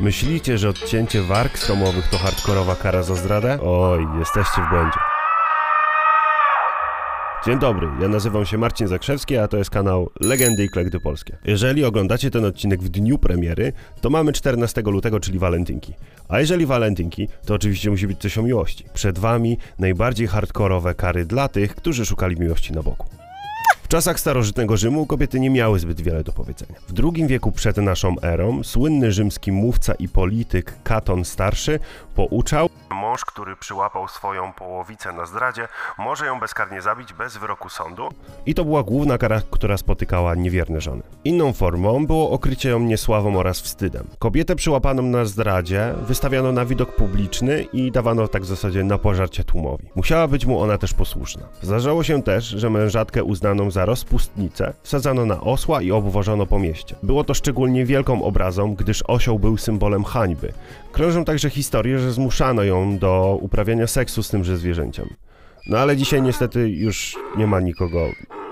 Myślicie, 0.00 0.58
że 0.58 0.68
odcięcie 0.68 1.22
warg 1.22 1.58
stomowych 1.58 2.08
to 2.08 2.18
hardkorowa 2.18 2.76
kara 2.76 3.02
za 3.02 3.14
zdradę? 3.14 3.58
Oj, 3.62 4.06
jesteście 4.18 4.62
w 4.62 4.70
błędzie. 4.70 4.98
Dzień 7.46 7.58
dobry, 7.58 7.88
ja 8.00 8.08
nazywam 8.08 8.46
się 8.46 8.58
Marcin 8.58 8.88
Zakrzewski, 8.88 9.36
a 9.36 9.48
to 9.48 9.56
jest 9.56 9.70
kanał 9.70 10.10
Legendy 10.20 10.64
i 10.64 10.68
Klekdy 10.68 11.00
Polskie. 11.00 11.38
Jeżeli 11.44 11.84
oglądacie 11.84 12.30
ten 12.30 12.44
odcinek 12.44 12.82
w 12.82 12.88
dniu 12.88 13.18
premiery, 13.18 13.72
to 14.00 14.10
mamy 14.10 14.32
14 14.32 14.82
lutego, 14.82 15.20
czyli 15.20 15.38
walentynki. 15.38 15.94
A 16.28 16.40
jeżeli 16.40 16.66
walentynki, 16.66 17.28
to 17.46 17.54
oczywiście 17.54 17.90
musi 17.90 18.06
być 18.06 18.18
coś 18.18 18.38
o 18.38 18.42
miłości. 18.42 18.84
Przed 18.94 19.18
wami 19.18 19.58
najbardziej 19.78 20.26
hardkorowe 20.26 20.94
kary 20.94 21.24
dla 21.24 21.48
tych, 21.48 21.74
którzy 21.74 22.06
szukali 22.06 22.36
miłości 22.40 22.72
na 22.72 22.82
boku. 22.82 23.06
Czasach 23.90 24.20
starożytnego 24.20 24.76
Rzymu 24.76 25.06
kobiety 25.06 25.40
nie 25.40 25.50
miały 25.50 25.78
zbyt 25.78 26.00
wiele 26.00 26.24
do 26.24 26.32
powiedzenia. 26.32 26.74
W 26.88 26.92
II 27.04 27.26
wieku 27.26 27.52
przed 27.52 27.76
naszą 27.76 28.20
erą 28.22 28.64
słynny 28.64 29.12
rzymski 29.12 29.52
mówca 29.52 29.94
i 29.94 30.08
polityk 30.08 30.74
Katon 30.84 31.24
Starszy 31.24 31.78
pouczał, 32.28 32.68
Mąż, 32.90 33.24
który 33.24 33.56
przyłapał 33.56 34.08
swoją 34.08 34.52
połowicę 34.52 35.12
na 35.12 35.26
zdradzie, 35.26 35.68
może 35.98 36.26
ją 36.26 36.40
bezkarnie 36.40 36.82
zabić 36.82 37.12
bez 37.12 37.36
wyroku 37.36 37.68
sądu. 37.68 38.08
I 38.46 38.54
to 38.54 38.64
była 38.64 38.82
główna 38.82 39.18
kara, 39.18 39.42
która 39.50 39.76
spotykała 39.76 40.34
niewierne 40.34 40.80
żony. 40.80 41.02
Inną 41.24 41.52
formą 41.52 42.06
było 42.06 42.30
okrycie 42.30 42.70
ją 42.70 42.80
niesławą 42.80 43.38
oraz 43.38 43.60
wstydem. 43.60 44.06
Kobietę 44.18 44.56
przyłapaną 44.56 45.02
na 45.02 45.24
zdradzie 45.24 45.94
wystawiano 46.06 46.52
na 46.52 46.64
widok 46.64 46.96
publiczny 46.96 47.62
i 47.72 47.92
dawano 47.92 48.28
tak 48.28 48.42
w 48.42 48.46
zasadzie 48.46 48.84
na 48.84 48.98
pożarcie 48.98 49.44
tłumowi. 49.44 49.86
Musiała 49.94 50.28
być 50.28 50.46
mu 50.46 50.60
ona 50.60 50.78
też 50.78 50.94
posłuszna. 50.94 51.42
Zdarzało 51.62 52.02
się 52.02 52.22
też, 52.22 52.44
że 52.44 52.70
mężatkę 52.70 53.24
uznaną 53.24 53.70
za 53.70 53.84
rozpustnicę 53.84 54.72
wsadzano 54.82 55.26
na 55.26 55.40
osła 55.40 55.82
i 55.82 55.92
obwożono 55.92 56.46
po 56.46 56.58
mieście. 56.58 56.96
Było 57.02 57.24
to 57.24 57.34
szczególnie 57.34 57.84
wielką 57.86 58.22
obrazą, 58.24 58.74
gdyż 58.74 59.04
osioł 59.06 59.38
był 59.38 59.56
symbolem 59.56 60.04
hańby. 60.04 60.52
Krążą 60.92 61.24
także 61.24 61.50
historie, 61.50 61.98
że 61.98 62.09
zmuszano 62.12 62.64
ją 62.64 62.98
do 62.98 63.38
uprawiania 63.40 63.86
seksu 63.86 64.22
z 64.22 64.30
tymże 64.30 64.56
zwierzęciem. 64.56 65.08
No 65.66 65.78
ale 65.78 65.96
dzisiaj 65.96 66.22
niestety 66.22 66.70
już 66.70 67.16
nie 67.36 67.46
ma 67.46 67.60
nikogo, 67.60 68.08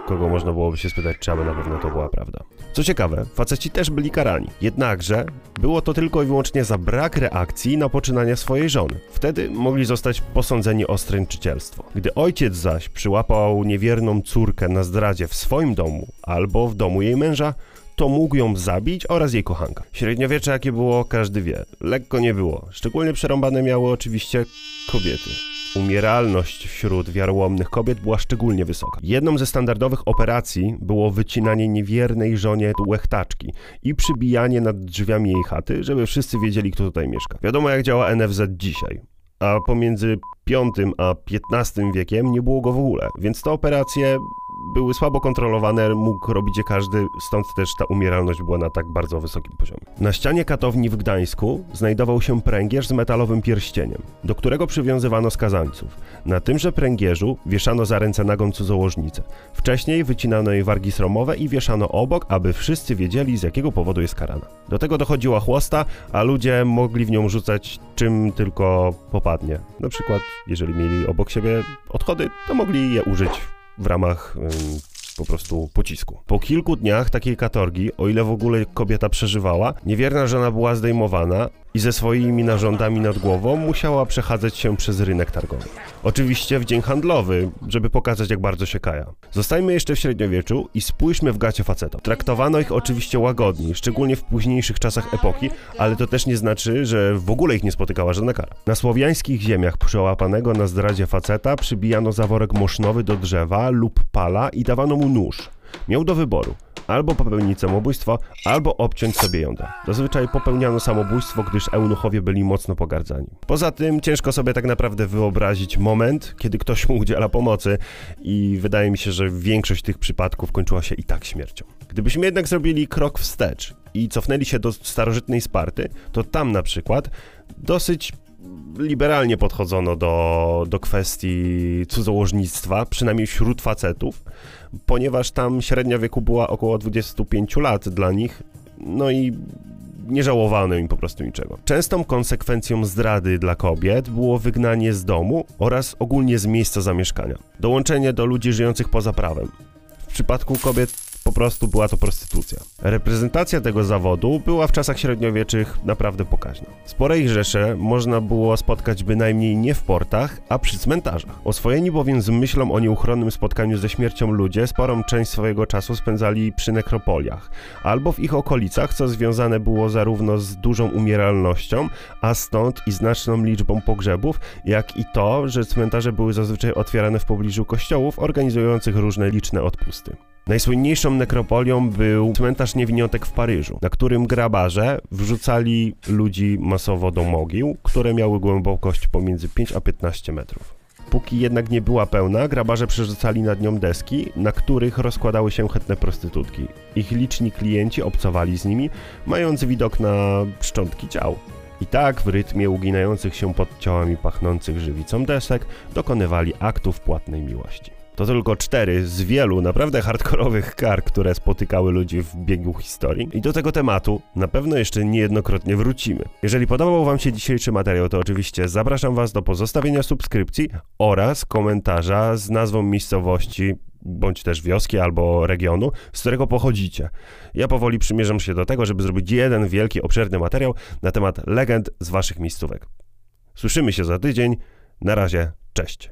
kogo 0.06 0.28
można 0.28 0.52
byłoby 0.52 0.76
się 0.76 0.90
spytać, 0.90 1.16
czy 1.18 1.32
aby 1.32 1.44
na 1.44 1.54
pewno 1.54 1.78
to 1.78 1.90
była 1.90 2.08
prawda. 2.08 2.44
Co 2.72 2.84
ciekawe, 2.84 3.26
faceci 3.34 3.70
też 3.70 3.90
byli 3.90 4.10
karani. 4.10 4.46
Jednakże 4.60 5.26
było 5.60 5.82
to 5.82 5.94
tylko 5.94 6.22
i 6.22 6.26
wyłącznie 6.26 6.64
za 6.64 6.78
brak 6.78 7.16
reakcji 7.16 7.78
na 7.78 7.88
poczynania 7.88 8.36
swojej 8.36 8.68
żony. 8.68 9.00
Wtedy 9.12 9.50
mogli 9.50 9.84
zostać 9.84 10.20
posądzeni 10.20 10.86
o 10.86 10.98
stręczycielstwo. 10.98 11.84
Gdy 11.94 12.14
ojciec 12.14 12.54
zaś 12.54 12.88
przyłapał 12.88 13.64
niewierną 13.64 14.22
córkę 14.22 14.68
na 14.68 14.84
zdradzie 14.84 15.28
w 15.28 15.34
swoim 15.34 15.74
domu 15.74 16.08
albo 16.22 16.68
w 16.68 16.74
domu 16.74 17.02
jej 17.02 17.16
męża, 17.16 17.54
to 17.96 18.08
mógł 18.08 18.36
ją 18.36 18.56
zabić 18.56 19.06
oraz 19.06 19.32
jej 19.32 19.44
kochanka. 19.44 19.84
Średniowiecze 19.92 20.50
jakie 20.50 20.72
było, 20.72 21.04
każdy 21.04 21.42
wie. 21.42 21.64
Lekko 21.80 22.20
nie 22.20 22.34
było. 22.34 22.68
Szczególnie 22.70 23.12
przerąbane 23.12 23.62
miały 23.62 23.90
oczywiście 23.90 24.44
kobiety. 24.92 25.30
Umieralność 25.76 26.66
wśród 26.66 27.10
wiarołomnych 27.10 27.70
kobiet 27.70 28.00
była 28.00 28.18
szczególnie 28.18 28.64
wysoka. 28.64 29.00
Jedną 29.02 29.38
ze 29.38 29.46
standardowych 29.46 30.08
operacji 30.08 30.76
było 30.80 31.10
wycinanie 31.10 31.68
niewiernej 31.68 32.36
żonie 32.36 32.72
łechtaczki 32.86 33.52
i 33.82 33.94
przybijanie 33.94 34.60
nad 34.60 34.84
drzwiami 34.84 35.30
jej 35.30 35.42
chaty, 35.42 35.84
żeby 35.84 36.06
wszyscy 36.06 36.36
wiedzieli, 36.38 36.70
kto 36.70 36.84
tutaj 36.84 37.08
mieszka. 37.08 37.38
Wiadomo, 37.42 37.70
jak 37.70 37.82
działa 37.82 38.14
NFZ 38.14 38.40
dzisiaj. 38.50 39.00
A 39.40 39.58
pomiędzy 39.66 40.18
V 40.50 40.62
a 40.98 41.14
XV 41.52 41.82
wiekiem 41.94 42.32
nie 42.32 42.42
było 42.42 42.60
go 42.60 42.72
w 42.72 42.78
ogóle, 42.78 43.08
więc 43.18 43.42
te 43.42 43.50
operacje 43.50 44.18
były 44.58 44.94
słabo 44.94 45.20
kontrolowane, 45.20 45.94
mógł 45.94 46.32
robić 46.32 46.58
je 46.58 46.64
każdy, 46.64 47.06
stąd 47.20 47.54
też 47.54 47.74
ta 47.74 47.84
umieralność 47.84 48.42
była 48.42 48.58
na 48.58 48.70
tak 48.70 48.88
bardzo 48.88 49.20
wysokim 49.20 49.52
poziomie. 49.56 49.80
Na 50.00 50.12
ścianie 50.12 50.44
katowni 50.44 50.88
w 50.88 50.96
Gdańsku 50.96 51.64
znajdował 51.72 52.20
się 52.20 52.42
pręgierz 52.42 52.88
z 52.88 52.92
metalowym 52.92 53.42
pierścieniem, 53.42 54.02
do 54.24 54.34
którego 54.34 54.66
przywiązywano 54.66 55.30
skazańców. 55.30 55.96
Na 56.26 56.40
tymże 56.40 56.72
pręgierzu 56.72 57.36
wieszano 57.46 57.86
za 57.86 57.98
ręce 57.98 58.24
nagą 58.24 58.52
cudzołożnicę. 58.52 59.22
Wcześniej 59.52 60.04
wycinano 60.04 60.50
jej 60.50 60.64
wargi 60.64 60.92
sromowe 60.92 61.36
i 61.36 61.48
wieszano 61.48 61.88
obok, 61.88 62.26
aby 62.28 62.52
wszyscy 62.52 62.96
wiedzieli 62.96 63.36
z 63.36 63.42
jakiego 63.42 63.72
powodu 63.72 64.00
jest 64.00 64.14
karana. 64.14 64.46
Do 64.68 64.78
tego 64.78 64.98
dochodziła 64.98 65.40
chłosta, 65.40 65.84
a 66.12 66.22
ludzie 66.22 66.64
mogli 66.64 67.04
w 67.04 67.10
nią 67.10 67.28
rzucać 67.28 67.80
czym 67.96 68.32
tylko 68.32 68.94
popadnie. 69.10 69.58
Na 69.80 69.88
przykład, 69.88 70.22
jeżeli 70.46 70.74
mieli 70.74 71.06
obok 71.06 71.30
siebie 71.30 71.62
odchody, 71.88 72.30
to 72.48 72.54
mogli 72.54 72.94
je 72.94 73.02
użyć 73.02 73.57
w 73.78 73.86
ramach 73.86 74.36
po 75.16 75.24
prostu 75.24 75.68
pocisku. 75.72 76.20
Po 76.26 76.38
kilku 76.38 76.76
dniach 76.76 77.10
takiej 77.10 77.36
katorgi, 77.36 77.96
o 77.96 78.08
ile 78.08 78.24
w 78.24 78.30
ogóle 78.30 78.66
kobieta 78.74 79.08
przeżywała, 79.08 79.74
niewierna 79.86 80.26
żona 80.26 80.50
była 80.50 80.74
zdejmowana 80.74 81.48
i 81.74 81.78
ze 81.78 81.92
swoimi 81.92 82.44
narządami 82.44 83.00
nad 83.00 83.18
głową 83.18 83.56
musiała 83.56 84.06
przechadzać 84.06 84.56
się 84.56 84.76
przez 84.76 85.00
rynek 85.00 85.30
targowy. 85.30 85.68
Oczywiście 86.02 86.58
w 86.58 86.64
dzień 86.64 86.82
handlowy, 86.82 87.50
żeby 87.68 87.90
pokazać 87.90 88.30
jak 88.30 88.40
bardzo 88.40 88.66
się 88.66 88.80
kaja. 88.80 89.06
Zostańmy 89.32 89.72
jeszcze 89.72 89.94
w 89.94 89.98
średniowieczu 89.98 90.68
i 90.74 90.80
spójrzmy 90.80 91.32
w 91.32 91.38
gacie 91.38 91.64
facetom. 91.64 92.00
Traktowano 92.00 92.60
ich 92.60 92.72
oczywiście 92.72 93.18
łagodniej, 93.18 93.74
szczególnie 93.74 94.16
w 94.16 94.24
późniejszych 94.24 94.78
czasach 94.78 95.14
epoki, 95.14 95.50
ale 95.78 95.96
to 95.96 96.06
też 96.06 96.26
nie 96.26 96.36
znaczy, 96.36 96.86
że 96.86 97.14
w 97.14 97.30
ogóle 97.30 97.56
ich 97.56 97.64
nie 97.64 97.72
spotykała 97.72 98.12
żadna 98.12 98.32
kara. 98.32 98.54
Na 98.66 98.74
słowiańskich 98.74 99.40
ziemiach 99.40 99.76
przełapanego 99.76 100.52
na 100.52 100.66
zdradzie 100.66 101.06
faceta 101.06 101.56
przybijano 101.56 102.12
zaworek 102.12 102.52
mosznowy 102.52 103.04
do 103.04 103.16
drzewa 103.16 103.70
lub 103.70 104.00
pala 104.12 104.48
i 104.48 104.62
dawano 104.62 104.96
mu 104.96 105.08
nóż. 105.08 105.50
Miał 105.88 106.04
do 106.04 106.14
wyboru 106.14 106.54
albo 106.88 107.14
popełnić 107.14 107.60
samobójstwo, 107.60 108.18
albo 108.44 108.76
obciąć 108.76 109.16
sobie 109.16 109.40
jądę. 109.40 109.66
Zazwyczaj 109.86 110.28
popełniano 110.28 110.80
samobójstwo, 110.80 111.42
gdyż 111.42 111.68
eunuchowie 111.72 112.22
byli 112.22 112.44
mocno 112.44 112.76
pogardzani. 112.76 113.26
Poza 113.46 113.70
tym 113.70 114.00
ciężko 114.00 114.32
sobie 114.32 114.52
tak 114.52 114.64
naprawdę 114.64 115.06
wyobrazić 115.06 115.78
moment, 115.78 116.34
kiedy 116.38 116.58
ktoś 116.58 116.88
mu 116.88 116.96
udziela 116.96 117.28
pomocy 117.28 117.78
i 118.22 118.58
wydaje 118.60 118.90
mi 118.90 118.98
się, 118.98 119.12
że 119.12 119.30
większość 119.30 119.82
tych 119.82 119.98
przypadków 119.98 120.52
kończyła 120.52 120.82
się 120.82 120.94
i 120.94 121.04
tak 121.04 121.24
śmiercią. 121.24 121.64
Gdybyśmy 121.88 122.26
jednak 122.26 122.48
zrobili 122.48 122.88
krok 122.88 123.18
wstecz 123.18 123.74
i 123.94 124.08
cofnęli 124.08 124.44
się 124.44 124.58
do 124.58 124.72
starożytnej 124.72 125.40
Sparty, 125.40 125.88
to 126.12 126.24
tam 126.24 126.52
na 126.52 126.62
przykład 126.62 127.10
dosyć 127.58 128.12
liberalnie 128.78 129.36
podchodzono 129.36 129.96
do, 129.96 130.66
do 130.68 130.80
kwestii 130.80 131.84
cudzołożnictwa, 131.88 132.86
przynajmniej 132.86 133.26
wśród 133.26 133.62
facetów, 133.62 134.24
ponieważ 134.86 135.30
tam 135.30 135.62
średnia 135.62 135.98
wieku 135.98 136.20
była 136.20 136.48
około 136.48 136.78
25 136.78 137.56
lat 137.56 137.88
dla 137.88 138.12
nich, 138.12 138.42
no 138.80 139.10
i 139.10 139.32
nie 140.08 140.22
żałowano 140.22 140.74
im 140.74 140.88
po 140.88 140.96
prostu 140.96 141.24
niczego. 141.24 141.58
Częstą 141.64 142.04
konsekwencją 142.04 142.84
zdrady 142.84 143.38
dla 143.38 143.54
kobiet 143.54 144.10
było 144.10 144.38
wygnanie 144.38 144.92
z 144.92 145.04
domu 145.04 145.44
oraz 145.58 145.96
ogólnie 145.98 146.38
z 146.38 146.46
miejsca 146.46 146.80
zamieszkania. 146.80 147.34
Dołączenie 147.60 148.12
do 148.12 148.26
ludzi 148.26 148.52
żyjących 148.52 148.88
poza 148.88 149.12
prawem. 149.12 149.48
W 149.98 150.12
przypadku 150.12 150.58
kobiet 150.58 151.07
prostu 151.38 151.68
była 151.68 151.88
to 151.88 151.96
prostytucja. 151.96 152.58
Reprezentacja 152.78 153.60
tego 153.60 153.84
zawodu 153.84 154.40
była 154.44 154.66
w 154.66 154.72
czasach 154.72 154.98
średniowieczych 154.98 155.78
naprawdę 155.84 156.24
pokaźna. 156.24 156.66
Spore 156.84 157.18
ich 157.18 157.28
rzesze 157.28 157.76
można 157.76 158.20
było 158.20 158.56
spotkać 158.56 159.04
bynajmniej 159.04 159.56
nie 159.56 159.74
w 159.74 159.82
portach, 159.82 160.40
a 160.48 160.58
przy 160.58 160.78
cmentarzach. 160.78 161.38
Oswojeni 161.44 161.90
bowiem 161.90 162.22
z 162.22 162.28
myślą 162.28 162.72
o 162.72 162.80
nieuchronnym 162.80 163.30
spotkaniu 163.30 163.78
ze 163.78 163.88
śmiercią 163.88 164.30
ludzie 164.30 164.66
sporą 164.66 165.04
część 165.04 165.30
swojego 165.30 165.66
czasu 165.66 165.96
spędzali 165.96 166.52
przy 166.52 166.72
nekropoliach, 166.72 167.50
albo 167.82 168.12
w 168.12 168.18
ich 168.20 168.34
okolicach, 168.34 168.94
co 168.94 169.08
związane 169.08 169.60
było 169.60 169.88
zarówno 169.90 170.38
z 170.38 170.56
dużą 170.56 170.88
umieralnością, 170.88 171.88
a 172.20 172.34
stąd 172.34 172.80
i 172.86 172.92
znaczną 172.92 173.44
liczbą 173.44 173.80
pogrzebów, 173.80 174.40
jak 174.64 174.96
i 174.96 175.04
to, 175.14 175.48
że 175.48 175.64
cmentarze 175.64 176.12
były 176.12 176.32
zazwyczaj 176.32 176.72
otwierane 176.72 177.18
w 177.18 177.24
pobliżu 177.24 177.64
kościołów 177.64 178.18
organizujących 178.18 178.96
różne 178.96 179.30
liczne 179.30 179.62
odpusty. 179.62 180.16
Najsłynniejszą 180.48 181.10
nekropolią 181.10 181.90
był 181.90 182.32
cmentarz 182.32 182.74
niewiniątek 182.74 183.26
w 183.26 183.32
Paryżu, 183.32 183.78
na 183.82 183.88
którym 183.90 184.26
grabarze 184.26 185.00
wrzucali 185.12 185.94
ludzi 186.08 186.56
masowo 186.60 187.10
do 187.10 187.24
mogił, 187.24 187.76
które 187.82 188.14
miały 188.14 188.40
głębokość 188.40 189.06
pomiędzy 189.06 189.48
5 189.48 189.72
a 189.72 189.80
15 189.80 190.32
metrów. 190.32 190.74
Póki 191.10 191.38
jednak 191.38 191.70
nie 191.70 191.80
była 191.80 192.06
pełna, 192.06 192.48
grabarze 192.48 192.86
przerzucali 192.86 193.42
nad 193.42 193.60
nią 193.60 193.78
deski, 193.78 194.32
na 194.36 194.52
których 194.52 194.98
rozkładały 194.98 195.50
się 195.50 195.68
chętne 195.68 195.96
prostytutki. 195.96 196.66
Ich 196.96 197.10
liczni 197.10 197.52
klienci 197.52 198.02
obcowali 198.02 198.58
z 198.58 198.64
nimi, 198.64 198.90
mając 199.26 199.64
widok 199.64 200.00
na 200.00 200.44
szczątki 200.60 201.08
ciał. 201.08 201.38
I 201.80 201.86
tak 201.86 202.20
w 202.20 202.28
rytmie 202.28 202.70
uginających 202.70 203.36
się 203.36 203.54
pod 203.54 203.78
ciałami 203.78 204.16
pachnących 204.16 204.80
żywicą 204.80 205.24
desek 205.24 205.66
dokonywali 205.94 206.52
aktów 206.60 207.00
płatnej 207.00 207.42
miłości. 207.42 207.97
To 208.18 208.26
tylko 208.26 208.56
cztery 208.56 209.06
z 209.06 209.22
wielu 209.22 209.60
naprawdę 209.60 210.02
hardkorowych 210.02 210.74
kar, 210.74 211.04
które 211.04 211.34
spotykały 211.34 211.92
ludzi 211.92 212.22
w 212.22 212.36
biegu 212.36 212.74
historii. 212.74 213.28
I 213.32 213.40
do 213.40 213.52
tego 213.52 213.72
tematu 213.72 214.22
na 214.36 214.48
pewno 214.48 214.76
jeszcze 214.76 215.04
niejednokrotnie 215.04 215.76
wrócimy. 215.76 216.24
Jeżeli 216.42 216.66
podobał 216.66 217.04
Wam 217.04 217.18
się 217.18 217.32
dzisiejszy 217.32 217.72
materiał, 217.72 218.08
to 218.08 218.18
oczywiście 218.18 218.68
zapraszam 218.68 219.14
Was 219.14 219.32
do 219.32 219.42
pozostawienia 219.42 220.02
subskrypcji 220.02 220.68
oraz 220.98 221.44
komentarza 221.44 222.36
z 222.36 222.50
nazwą 222.50 222.82
miejscowości 222.82 223.74
bądź 224.02 224.42
też 224.42 224.62
wioski 224.62 224.98
albo 224.98 225.46
regionu, 225.46 225.92
z 226.12 226.20
którego 226.20 226.46
pochodzicie. 226.46 227.10
Ja 227.54 227.68
powoli 227.68 227.98
przymierzam 227.98 228.40
się 228.40 228.54
do 228.54 228.64
tego, 228.64 228.86
żeby 228.86 229.02
zrobić 229.02 229.30
jeden 229.30 229.68
wielki, 229.68 230.02
obszerny 230.02 230.38
materiał 230.38 230.74
na 231.02 231.10
temat 231.10 231.46
legend 231.46 231.90
z 232.00 232.10
waszych 232.10 232.38
miejscówek. 232.38 232.86
Słyszymy 233.54 233.92
się 233.92 234.04
za 234.04 234.18
tydzień. 234.18 234.56
Na 235.00 235.14
razie, 235.14 235.52
cześć. 235.72 236.10